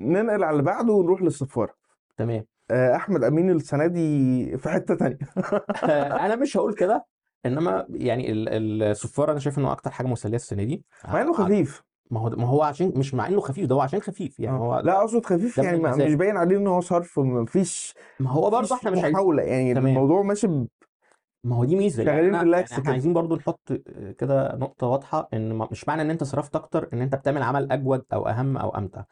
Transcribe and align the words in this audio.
ننقل 0.00 0.44
على 0.44 0.50
اللي 0.50 0.62
بعده 0.62 0.92
ونروح 0.92 1.22
للصفارة 1.22 1.74
تمام 2.16 2.44
آه، 2.70 2.96
أحمد 2.96 3.24
أمين 3.24 3.50
السنة 3.50 3.86
دي 3.86 4.58
في 4.58 4.68
حتة 4.68 4.94
تانية 4.94 5.18
أنا 6.24 6.36
مش 6.36 6.56
هقول 6.56 6.74
كده 6.74 7.04
إنما 7.46 7.86
يعني 7.90 8.32
ال- 8.32 8.82
الصفارة 8.82 9.32
أنا 9.32 9.40
شايف 9.40 9.58
إنه 9.58 9.72
أكتر 9.72 9.90
حاجة 9.90 10.06
مسلية 10.06 10.36
السنة 10.36 10.62
دي 10.64 10.84
مع 11.08 11.22
إنه 11.22 11.32
خفيف 11.32 11.82
ما 12.10 12.20
هو 12.20 12.28
ما 12.30 12.46
هو 12.46 12.62
عشان 12.62 12.92
مش 12.96 13.14
مع 13.14 13.26
إنه 13.28 13.40
خفيف 13.40 13.66
ده 13.66 13.74
هو 13.74 13.80
عشان 13.80 14.00
خفيف 14.00 14.40
يعني 14.40 14.56
آه. 14.56 14.60
هو 14.60 14.80
لا 14.80 15.00
أقصد 15.00 15.24
خفيف 15.26 15.58
يعني 15.58 15.78
ما- 15.78 15.88
المزاج. 15.88 16.08
مش 16.08 16.14
باين 16.14 16.36
عليه 16.36 16.56
إن 16.56 16.66
هو 16.66 16.80
صرف 16.80 17.18
مفيش 17.18 17.94
ما 18.20 18.30
هو 18.30 18.50
برضه 18.50 18.74
إحنا 18.74 18.90
مش 18.90 18.96
عايزين 18.98 19.12
محاولة 19.12 19.42
يعني 19.42 19.74
تمام. 19.74 19.86
الموضوع 19.86 20.22
ماشي 20.22 20.46
ب- 20.46 20.68
ما 21.44 21.56
هو 21.56 21.64
دي 21.64 21.76
ميزة 21.76 22.02
يعني 22.02 22.12
شغالين 22.16 22.34
إحنا 22.34 22.44
ريلاكس 22.44 22.70
يعني 22.70 22.82
إحنا. 22.82 22.92
عايزين 22.92 23.12
برضو 23.12 23.36
نحط 23.36 23.72
كده 24.18 24.56
نقطة 24.56 24.86
واضحة 24.86 25.28
إن 25.34 25.52
ما- 25.52 25.68
مش 25.70 25.88
معنى 25.88 26.02
إن 26.02 26.10
أنت 26.10 26.24
صرفت 26.24 26.56
أكتر 26.56 26.88
إن 26.92 27.00
أنت 27.02 27.14
بتعمل 27.14 27.42
عمل 27.42 27.72
أجود 27.72 28.02
أو 28.12 28.28
أهم 28.28 28.56
أو 28.56 28.68
أمتع 28.70 29.02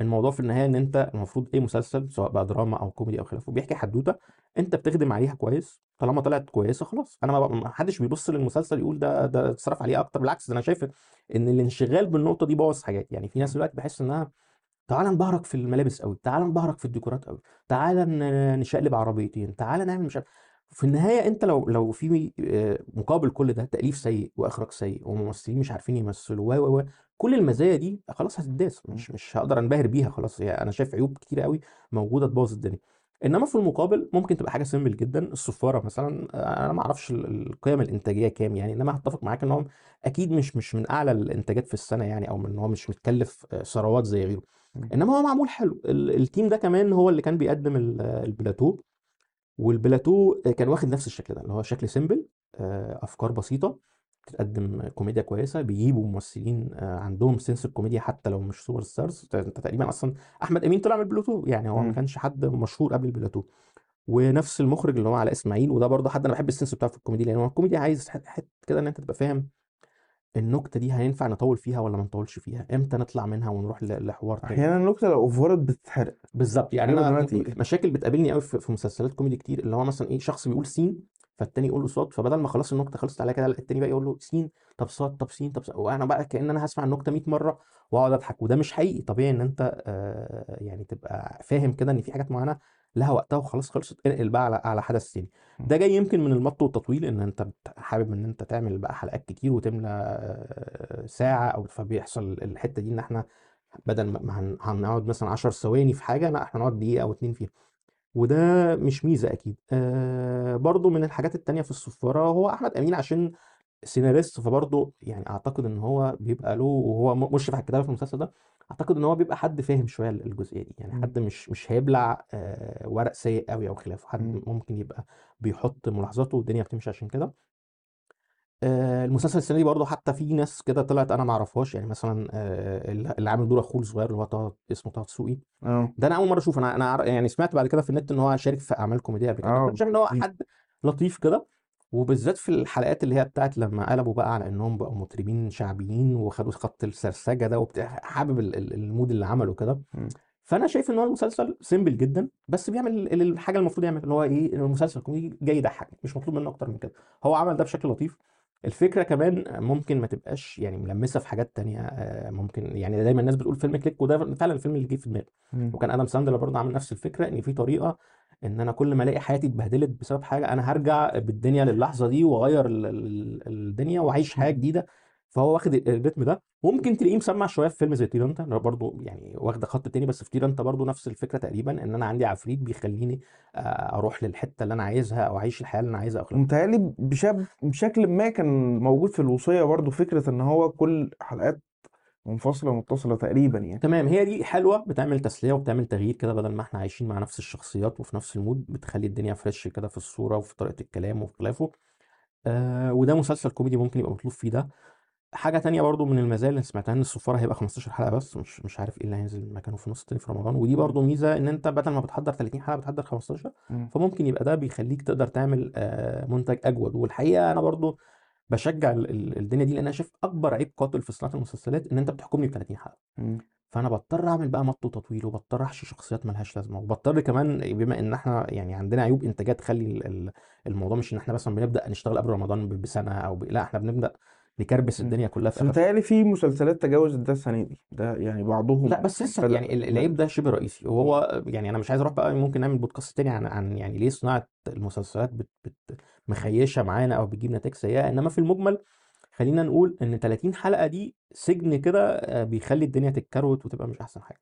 الموضوع 0.00 0.30
في 0.30 0.40
النهاية 0.40 0.64
إن 0.66 0.74
أنت 0.74 1.10
المفروض 1.14 1.48
إيه 1.54 1.60
مسلسل 1.60 2.10
سواء 2.12 2.30
بقى 2.30 2.46
دراما 2.46 2.76
أو 2.76 2.90
كوميدي 2.90 3.20
أو 3.20 3.24
خلافه 3.24 3.52
بيحكي 3.52 3.74
حدوتة 3.74 4.14
أنت 4.58 4.76
بتخدم 4.76 5.12
عليها 5.12 5.34
كويس 5.34 5.80
طالما 5.98 6.20
طلعت 6.20 6.50
كويسة 6.50 6.84
خلاص. 6.84 7.18
أنا 7.24 7.32
ما 7.48 7.68
حدش 7.68 7.98
بيبص 7.98 8.30
للمسلسل 8.30 8.78
يقول 8.78 8.98
ده 8.98 9.26
ده 9.26 9.50
اتصرف 9.50 9.82
عليه 9.82 10.00
أكتر 10.00 10.20
بالعكس 10.20 10.50
أنا 10.50 10.60
شايف 10.60 10.84
إن 11.34 11.48
الانشغال 11.48 12.06
بالنقطة 12.06 12.46
دي 12.46 12.54
بوظ 12.54 12.82
حاجات. 12.82 13.12
يعني 13.12 13.28
في 13.28 13.38
ناس 13.38 13.54
دلوقتي 13.54 13.76
بحس 13.76 14.00
إنها 14.00 14.30
تعال 14.88 15.06
نبهرك 15.06 15.44
في 15.46 15.54
الملابس 15.54 16.02
قوي 16.02 16.16
تعال 16.22 16.42
نبهرك 16.42 16.78
في 16.78 16.84
الديكورات 16.84 17.24
قوي 17.24 17.38
تعال 17.68 18.18
نشقلب 18.60 18.94
عربيتين 18.94 19.56
تعال 19.56 19.86
نعمل 19.86 20.04
مش 20.04 20.18
في 20.70 20.84
النهاية 20.84 21.26
أنت 21.28 21.44
لو 21.44 21.68
لو 21.68 21.90
في 21.92 22.32
آه، 22.40 22.78
مقابل 22.94 23.30
كل 23.30 23.52
ده 23.52 23.64
تأليف 23.64 23.96
سيء 23.96 24.32
وإخراج 24.36 24.70
سيء 24.70 25.08
وممثلين 25.08 25.58
مش 25.58 25.70
عارفين 25.70 25.96
يمثلوا 25.96 26.54
و 26.56 26.78
و 26.78 26.84
كل 27.20 27.34
المزايا 27.34 27.76
دي 27.76 28.00
خلاص 28.08 28.40
هتداس 28.40 28.82
مش 28.88 29.10
مش 29.10 29.36
هقدر 29.36 29.58
أنبهر 29.58 29.86
بيها 29.86 30.10
خلاص 30.10 30.40
يعني 30.40 30.62
أنا 30.62 30.70
شايف 30.70 30.94
عيوب 30.94 31.18
كتير 31.18 31.40
قوي 31.40 31.60
موجودة 31.92 32.26
تبوظ 32.26 32.52
الدنيا. 32.52 32.78
إنما 33.24 33.46
في 33.46 33.54
المقابل 33.54 34.10
ممكن 34.12 34.36
تبقى 34.36 34.52
حاجة 34.52 34.62
simple 34.62 34.96
جدا 34.96 35.18
الصفاره 35.32 35.84
مثلا 35.84 36.28
آه، 36.34 36.64
أنا 36.64 36.72
ما 36.72 36.82
أعرفش 36.82 37.10
ال- 37.10 37.46
القيم 37.50 37.80
الإنتاجية 37.80 38.28
كام 38.28 38.56
يعني 38.56 38.72
إنما 38.72 38.96
هتفق 38.96 39.24
معاك 39.24 39.42
إن 39.42 39.50
هو 39.50 39.64
أكيد 40.04 40.32
مش 40.32 40.56
مش 40.56 40.74
من 40.74 40.90
أعلى 40.90 41.12
الإنتاجات 41.12 41.66
في 41.68 41.74
السنة 41.74 42.04
يعني 42.04 42.30
أو 42.30 42.38
من 42.38 42.50
إن 42.50 42.58
هو 42.58 42.68
مش 42.68 42.90
متكلف 42.90 43.46
آه، 43.52 43.62
ثروات 43.62 44.04
زي 44.04 44.24
غيره. 44.24 44.42
إنما 44.94 45.18
هو 45.18 45.22
معمول 45.22 45.48
حلو. 45.48 45.80
ال- 45.84 46.16
ال 46.22 46.27
team 46.27 46.48
ده 46.48 46.56
كمان 46.56 46.92
هو 46.92 47.08
اللي 47.08 47.22
كان 47.22 47.38
بيقدم 47.38 47.76
ال- 47.76 48.00
البلاتو 48.00 48.76
والبلاتو 49.58 50.34
كان 50.56 50.68
واخد 50.68 50.88
نفس 50.88 51.06
الشكل 51.06 51.34
ده 51.34 51.40
اللي 51.40 51.52
هو 51.52 51.62
شكل 51.62 51.88
simple 51.88 52.26
آه، 52.54 52.98
أفكار 53.02 53.32
بسيطة 53.32 53.78
بتقدم 54.26 54.82
كوميديا 54.88 55.22
كويسة 55.22 55.60
بيجيبوا 55.62 56.06
ممثلين 56.06 56.70
آه، 56.74 56.98
عندهم 56.98 57.38
sense 57.38 57.64
الكوميديا 57.66 58.00
حتى 58.00 58.30
لو 58.30 58.40
مش 58.40 58.64
superstars 58.64 59.28
انت 59.34 59.60
تقريبا 59.60 59.88
أصلا 59.88 60.14
أحمد 60.42 60.64
أمين 60.64 60.80
طلع 60.80 60.96
من 60.96 61.02
البلاتو 61.02 61.44
يعني 61.46 61.70
هو 61.70 61.78
ما. 61.82 61.92
كانش 61.92 62.18
حد 62.18 62.44
مشهور 62.44 62.92
قبل 62.92 63.06
البلاتو 63.06 63.42
ونفس 64.08 64.60
المخرج 64.60 64.96
اللي 64.96 65.08
هو 65.08 65.14
علاء 65.14 65.32
إسماعيل 65.32 65.70
وده 65.70 65.86
برضه 65.86 66.10
حد 66.10 66.24
أنا 66.24 66.34
بحب 66.34 66.48
ال 66.48 66.52
sense 66.52 66.74
بتاعه 66.74 66.90
في 66.90 66.96
الكوميديا 66.96 67.26
لأن 67.26 67.36
هو 67.36 67.46
الكوميديا 67.46 67.78
عايز 67.78 68.08
حتة 68.08 68.30
حت 68.30 68.46
كده 68.66 68.80
إن 68.80 68.86
أنت 68.86 69.00
تبقى 69.00 69.14
فاهم 69.14 69.48
النكتة 70.36 70.80
دي 70.80 70.92
هينفع 70.92 71.26
نطول 71.26 71.56
فيها 71.56 71.80
ولا 71.80 71.96
ما 71.96 72.02
نطولش 72.02 72.38
فيها 72.38 72.66
إمتى 72.74 72.96
نطلع 72.96 73.26
منها 73.26 73.50
ونروح 73.50 73.82
لحوار 73.82 74.38
تاني 74.38 74.52
أحيانا 74.54 74.76
النكتة 74.76 75.08
لو 75.08 75.20
overت 75.20 75.58
بتتحرق 75.58 76.16
بالظبط 76.34 76.74
يعني 76.74 76.94
غالبا 76.94 77.08
أنا. 77.08 77.54
مشاكل 77.58 77.90
بتقابلني 77.90 78.32
قوي 78.32 78.40
في 78.40 78.60
في 78.60 78.72
مسلسلات 78.72 79.12
كوميدي 79.12 79.36
كتير 79.36 79.58
اللي 79.58 79.76
هو 79.76 79.84
مثلا 79.84 80.10
إيه 80.10 80.18
شخص 80.18 80.48
بيقول 80.48 80.66
سين 80.66 80.98
فالتاني 81.40 81.66
يقول 81.68 81.80
له 81.82 81.86
صاد 81.88 82.12
فبدل 82.12 82.36
ما 82.36 82.48
خلاص 82.48 82.72
النكته 82.72 82.98
خلصت 82.98 83.20
عليها 83.20 83.34
كده 83.34 83.46
لا 83.46 83.58
التاني 83.58 83.80
بقى 83.80 83.88
يقول 83.88 84.04
له 84.04 84.16
سين 84.20 84.50
طب 84.76 84.88
صاد 84.88 85.16
طب 85.16 85.30
سين 85.30 85.50
طب 85.50 85.64
صاد 85.64 85.76
وأنا 85.76 86.04
بقى 86.04 86.24
كأن 86.24 86.50
أنا 86.50 86.64
هسمع 86.64 86.84
النكته 86.84 87.12
100 87.12 87.22
مرة 87.26 87.58
وأقعد 87.90 88.12
أضحك. 88.12 88.42
وده 88.42 88.56
مش 88.56 88.72
حقيقي. 88.72 89.02
طبيعي 89.02 89.30
إن 89.30 89.40
أنت 89.40 89.82
آه 89.86 90.56
يعني 90.60 90.84
تبقى 90.84 91.40
فاهم 91.44 91.72
كده 91.72 91.92
إن 91.92 92.02
في 92.02 92.12
حاجات 92.12 92.30
معينة 92.30 92.58
لها 92.96 93.10
وقتها 93.10 93.36
وخلاص 93.36 93.70
خلصت 93.70 94.06
انقل 94.06 94.28
بقى 94.28 94.44
على 94.44 94.60
على 94.64 94.82
حدث 94.82 95.12
تاني. 95.12 95.28
ده 95.60 95.76
جاي 95.76 95.94
يمكن 95.94 96.24
من 96.24 96.32
المط 96.32 96.62
والتطويل 96.62 97.04
إن 97.04 97.20
أنت 97.20 97.46
حابب 97.76 98.12
إن 98.12 98.24
أنت 98.24 98.42
تعمل 98.42 98.78
بقى 98.78 98.94
حلقات 98.94 99.24
كتير 99.24 99.52
وتملى 99.52 99.88
آه، 99.88 101.06
ساعة 101.06 101.48
أو 101.48 101.62
فبيحصل 101.62 102.32
الحتة 102.32 102.82
دي 102.82 102.90
إن 102.90 102.98
إحنا 102.98 103.24
بدل 103.86 104.04
ما 104.06 104.20
ما 104.22 104.40
هن- 104.40 104.58
هنقعد 104.60 105.06
مثلا 105.06 105.28
10 105.28 105.50
ثواني 105.50 105.92
في 105.92 106.02
حاجة 106.04 106.30
لا 106.30 106.42
إحنا 106.42 106.60
نقعد 106.60 106.78
دقيقة 106.78 107.02
أو 107.02 107.12
اتنين 107.12 107.32
فيها. 107.32 107.50
وده 108.14 108.76
مش 108.76 109.04
ميزة 109.04 109.32
أكيد 109.32 109.56
آه 109.72 110.56
برضو 110.56 110.90
من 110.90 111.04
الحاجات 111.04 111.34
التانية 111.34 111.62
في 111.62 111.70
الصفاره 111.70 112.20
هو 112.28 112.48
أحمد 112.50 112.76
أمين 112.76 112.94
عشان 112.94 113.32
سيناريست 113.84 114.40
فبرضه 114.40 114.92
يعني 115.02 115.30
أعتقد 115.30 115.64
إن 115.66 115.78
هو 115.78 116.16
بيبقى 116.20 116.56
له 116.56 116.64
وهو 116.64 117.14
مشرف 117.14 117.54
على 117.54 117.60
الكتابة 117.62 117.82
في 117.82 117.88
المسلسل 117.88 118.18
ده 118.18 118.32
أعتقد 118.70 118.96
إن 118.96 119.04
هو 119.04 119.14
بيبقى 119.14 119.36
حد 119.36 119.60
فاهم 119.60 119.86
شوية 119.86 120.10
الجزئية 120.10 120.62
دي 120.62 120.74
يعني 120.78 120.92
مم. 120.92 121.02
حد 121.02 121.18
مش 121.18 121.50
مش 121.50 121.72
هيبلع 121.72 122.26
آه 122.34 122.88
ورق 122.88 123.12
سيء 123.12 123.44
قوي 123.50 123.68
أو 123.68 123.74
خلافه 123.74 124.08
حد 124.08 124.22
مم. 124.22 124.42
ممكن 124.46 124.78
يبقى 124.78 125.04
بيحط 125.40 125.88
ملاحظاته 125.88 126.36
والدنيا 126.36 126.62
بتمشي 126.62 126.90
عشان 126.90 127.08
كده 127.08 127.32
المسلسل 128.64 129.38
السنة 129.38 129.56
دي 129.58 129.64
برضه 129.64 129.84
حتى 129.84 130.12
في 130.12 130.32
ناس 130.32 130.62
كده 130.62 130.82
طلعت 130.82 131.10
أنا 131.12 131.24
ما 131.24 131.32
أعرفهاش 131.32 131.74
يعني 131.74 131.86
مثلا 131.86 132.28
آه، 132.32 132.92
اللي 133.18 133.30
عامل 133.30 133.48
دور 133.48 133.60
أخوه 133.60 133.80
الصغير 133.82 134.06
اللي 134.06 134.16
هو 134.18 134.24
طه 134.24 134.54
اسمه 134.72 134.92
طه 134.92 135.02
دسوقي. 135.02 135.38
آه. 135.62 135.92
ده 135.98 136.06
أنا 136.06 136.16
أول 136.16 136.28
مرة 136.28 136.38
أشوف 136.38 136.58
أنا 136.58 136.74
أنا 136.74 137.04
يعني 137.04 137.28
سمعت 137.28 137.54
بعد 137.54 137.66
كده 137.66 137.82
في 137.82 137.90
النت 137.90 138.10
إن 138.12 138.18
هو 138.18 138.36
شارك 138.36 138.60
في 138.60 138.78
أعمال 138.78 139.00
كوميدية 139.02 139.28
قبل 139.32 139.40
كده 139.42 139.74
شايف 139.74 139.90
إن 139.90 139.96
هو. 139.96 140.06
حد 140.06 140.42
لطيف 140.84 141.18
كده. 141.18 141.46
وبالذات 141.92 142.36
في 142.36 142.48
الحلقات 142.48 143.02
اللي 143.04 143.14
هي 143.14 143.24
بتاعت 143.24 143.58
لما 143.58 143.90
قلبوا 143.92 144.14
بقى 144.14 144.34
على 144.34 144.48
إنهم 144.48 144.76
بقوا 144.76 144.94
مطربين 144.94 145.50
شعبيين 145.50 146.16
وخدوا 146.16 146.52
خط 146.52 146.84
السرسجة 146.84 147.46
ده 147.46 147.58
وبتاع 147.58 148.00
حابب 148.02 148.38
ال- 148.38 148.56
ال- 148.56 148.74
ال 148.74 148.81
mood 148.81 149.10
اللي 149.10 149.26
عمله 149.26 149.54
كده. 149.54 149.80
فأنا 150.44 150.66
شايف 150.66 150.90
إن 150.90 150.98
هو 150.98 151.04
المسلسل 151.04 151.56
simple 151.60 151.96
جدا 151.96 152.28
بس 152.48 152.70
بيعمل 152.70 152.92
ال- 153.12 153.22
الحاجة 153.22 153.58
المفروض 153.58 153.84
يعمل 153.84 154.02
اللي 154.02 154.14
هو 154.14 154.22
إيه 154.22 154.54
المسلسل 154.54 155.00
كوميدي 155.00 155.38
جاي 155.42 155.56
يضحك 155.58 155.88
مش 156.04 156.16
مطلوب 156.16 156.36
منه 156.36 156.50
أكتر 156.50 156.70
من 156.70 156.78
كده. 156.78 156.92
هو 157.24 157.34
عمل 157.34 157.56
ده 157.56 157.64
بشكل 157.64 157.88
لطيف. 157.88 158.16
الفكرة 158.64 159.02
كمان 159.02 159.44
ممكن 159.62 160.00
ما 160.00 160.06
تبقاش 160.06 160.58
يعني 160.58 160.76
ملمسة 160.76 161.20
في 161.20 161.28
حاجات 161.28 161.56
تانية 161.56 161.80
آه، 161.80 162.30
ممكن 162.30 162.76
يعني 162.76 163.04
دايما 163.04 163.20
الناس 163.20 163.36
بتقول 163.36 163.56
فيلم 163.56 163.76
Click 163.76 164.02
وده 164.02 164.34
فعلا 164.34 164.52
الفيلم 164.52 164.74
اللي 164.76 164.86
جه 164.86 164.96
في 164.96 165.08
دماغي. 165.10 165.26
وكان 165.74 165.90
آدم 165.90 166.06
ساندلر 166.06 166.36
برضه 166.36 166.58
عامل 166.58 166.72
نفس 166.72 166.92
الفكرة 166.92 167.28
إن 167.28 167.40
في 167.40 167.52
طريقة 167.52 167.98
إن 168.44 168.60
أنا 168.60 168.72
كل 168.72 168.94
ما 168.94 169.02
ألاقي 169.04 169.20
حياتي 169.20 169.46
اتبهدلت 169.46 169.90
بسبب 169.90 170.22
حاجة 170.22 170.52
أنا 170.52 170.72
هرجع 170.72 171.18
بالدنيا 171.18 171.64
للحظة 171.64 172.08
دي 172.08 172.24
وأغير 172.24 172.66
ال- 172.66 172.86
ال- 172.86 173.42
الدنيا 173.48 174.00
وأعيش 174.00 174.34
حياة 174.34 174.50
جديدة. 174.50 174.86
فهو 175.30 175.52
واخد 175.52 175.74
ال 175.74 175.81
rhythm 175.81 176.22
ده. 176.24 176.42
ممكن 176.62 176.96
تلاقيه 176.96 177.16
مسمع 177.16 177.46
شوية 177.46 177.68
في 177.68 177.76
فيلم 177.76 177.94
زي 177.94 178.06
طير 178.06 178.28
إنت 178.28 178.42
برضه 178.44 178.94
يعني 179.02 179.34
واخده 179.38 179.66
خط 179.66 179.88
تاني 179.88 180.06
بس 180.06 180.24
في 180.24 180.30
طير 180.30 180.49
إنت 180.49 180.62
برضه 180.62 180.84
نفس 180.86 181.08
الفكرة 181.08 181.38
تقريبا 181.38 181.84
إن 181.84 181.94
أنا 181.94 182.06
عندي 182.06 182.24
عفريت 182.24 182.58
بيخليني 182.58 183.20
آه، 183.56 183.58
أروح 183.98 184.24
للحتة 184.24 184.62
اللي 184.62 184.74
أنا 184.74 184.82
عايزها 184.82 185.22
أو 185.22 185.38
أعيش 185.38 185.60
الحياة 185.60 185.80
اللي 185.80 185.90
أنا 185.90 185.98
عايزها 185.98 186.26
ومتهيألي 186.32 186.92
ده 186.98 187.12
بشكل 187.12 187.46
بشكل 187.62 188.06
ما 188.06 188.28
كان 188.28 188.78
موجود 188.78 189.10
في 189.10 189.22
الوصية 189.22 189.62
برضو 189.62 189.90
فكرة 189.90 190.30
إن 190.30 190.40
هو 190.40 190.70
كل 190.70 191.10
حلقات 191.20 191.60
منفصلة 192.26 192.74
متصلة 192.74 193.16
تقريبا 193.16 193.58
يعني. 193.58 193.78
تمام. 193.78 194.08
هي 194.08 194.24
دي 194.24 194.44
حلوة 194.44 194.84
بتعمل 194.86 195.20
تسلية 195.20 195.52
وبتعمل 195.52 195.86
تغيير 195.86 196.14
كده 196.14 196.32
بدل 196.34 196.52
ما 196.54 196.62
إحنا 196.62 196.80
عايشين 196.80 197.08
مع 197.08 197.18
نفس 197.18 197.38
الشخصيات 197.38 198.00
وفي 198.00 198.16
نفس 198.16 198.36
ال 198.36 198.42
mood 198.42 198.64
بتخلي 198.68 199.06
الدنيا 199.06 199.34
fresh 199.34 199.68
كده 199.68 199.88
في 199.88 199.96
الصورة 199.96 200.36
وفي 200.36 200.56
طريقة 200.56 200.80
الكلام 200.80 201.22
وفي 201.22 201.34
خلافه 201.34 201.70
آه 202.46 202.92
وده 202.92 203.14
مسلسل 203.14 203.50
كوميدي 203.50 203.76
ممكن 203.76 204.00
يبقى 204.00 204.12
مطلوب 204.12 204.32
فيه 204.34 204.50
ده. 204.50 204.68
حاجة 205.34 205.58
تانية 205.58 205.82
برضو 205.82 206.04
من 206.04 206.18
المزايا 206.18 206.50
اللي 206.50 206.62
سمعتها 206.62 206.92
إن 206.92 207.00
الصفارة 207.00 207.38
هيبقى 207.38 207.54
15 207.54 207.90
حلقة 207.92 208.10
بس 208.10 208.36
مش 208.36 208.64
مش 208.64 208.80
عارف 208.80 208.98
إيه 208.98 209.04
اللي 209.04 209.16
هينزل 209.16 209.52
مكانه 209.54 209.76
في 209.76 209.90
نص 209.90 210.00
التاني 210.00 210.18
في 210.20 210.32
رمضان 210.32 210.54
ودي 210.56 210.76
برضو 210.76 211.02
ميزة 211.02 211.36
إن 211.36 211.48
أنت 211.48 211.68
بدل 211.68 211.92
ما 211.92 212.00
بتحضر 212.00 212.32
30 212.32 212.62
حلقة 212.62 212.76
بتحضر 212.76 213.02
15 213.02 213.52
مم. 213.70 213.88
فممكن 213.88 214.26
يبقى 214.26 214.44
ده 214.44 214.54
بيخليك 214.54 215.02
تقدر 215.02 215.26
تعمل 215.26 215.72
آه، 215.76 216.26
منتج 216.26 216.58
أجود 216.64 216.94
والحقيقة 216.94 217.52
أنا 217.52 217.60
برضو 217.60 217.98
بشجع 218.50 218.90
ال- 218.90 219.10
ال- 219.10 219.38
الدنيا 219.38 219.64
دي 219.64 219.70
لأن 219.74 219.82
أنا 219.82 219.92
شايف 219.92 220.10
أكبر 220.24 220.54
عيب 220.54 220.72
قاتل 220.76 221.02
في 221.02 221.12
صناعة 221.12 221.34
المسلسلات 221.34 221.86
إن 221.86 221.98
أنت 221.98 222.10
بتحكمني 222.10 222.46
ب 222.46 222.50
30 222.50 222.76
حلقة 222.76 222.96
مم. 223.18 223.38
فأنا 223.68 223.88
بضطر 223.88 224.28
أعمل 224.28 224.48
بقى 224.48 224.64
مط 224.64 224.84
وتطويل 224.84 225.26
وبضطر 225.26 225.62
أحشي 225.62 225.86
شخصيات 225.86 226.26
ملهاش 226.26 226.56
لازمة 226.56 226.78
وبضطر 226.78 227.20
كمان 227.20 227.58
بما 227.78 227.98
إن 227.98 228.12
إحنا 228.14 228.46
يعني 228.48 228.74
عندنا 228.74 229.02
عيوب 229.02 229.24
انتاجات 229.24 229.58
تخلي 229.58 229.84
ال- 229.90 230.06
ال- 230.06 230.32
الموضوع 230.66 230.96
مش 230.96 231.12
إن 231.12 231.18
إحنا 231.18 231.34
مثلا 231.34 231.54
بنبدأ 231.54 231.88
نشتغل 231.88 232.18
قبل 232.18 232.30
رمضان 232.30 232.80
بسنة 232.80 233.12
أو 233.12 233.36
ب... 233.36 233.44
لأ 233.44 233.62
إحنا 233.62 233.78
بنبدأ 233.78 234.12
نكربس 234.60 235.00
مم. 235.00 235.06
الدنيا 235.06 235.28
كلها 235.28 235.50
في 235.50 235.64
متهيألي 235.64 236.02
في 236.02 236.24
مسلسلات 236.24 236.82
تجاوزت 236.82 237.18
ده 237.18 237.32
السنة 237.32 237.62
دي. 237.64 237.80
ده 237.92 238.14
يعني 238.16 238.42
بعضهم 238.42 238.88
لا 238.88 239.00
بس 239.02 239.22
لسه 239.22 239.46
يعني 239.46 239.74
ال- 239.74 239.88
العيب 239.88 240.16
ده 240.16 240.26
شبه 240.26 240.50
رئيسي. 240.50 240.88
وهو 240.88 241.42
يعني 241.46 241.70
أنا 241.70 241.78
مش 241.78 241.90
عايز 241.90 242.00
أروح 242.00 242.12
بقى 242.12 242.34
ممكن 242.34 242.60
نعمل 242.60 242.78
بودكاست 242.78 243.16
تاني 243.16 243.28
عن 243.30 243.46
عن 243.46 243.78
يعني 243.78 243.98
ليه 243.98 244.08
صناعة 244.10 244.48
المسلسلات 244.68 245.32
بت 245.32 245.48
بت 245.64 246.00
مخيشة 246.28 246.82
معانا 246.82 247.14
أو 247.14 247.26
بتجيب 247.26 247.50
نتائج 247.50 247.74
سيئة. 247.74 248.08
إنما 248.08 248.28
في 248.30 248.38
المجمل 248.38 248.78
خلينا 249.32 249.62
نقول 249.62 249.96
إن 250.02 250.18
30 250.18 250.54
حلقة 250.54 250.86
دي 250.86 251.14
سجن 251.32 251.76
كده 251.76 252.14
آه، 252.16 252.44
بيخلي 252.44 252.84
الدنيا 252.84 253.10
تتكروت 253.10 253.66
وتبقى 253.66 253.88
مش 253.88 254.00
أحسن 254.00 254.22
حاجة. 254.22 254.40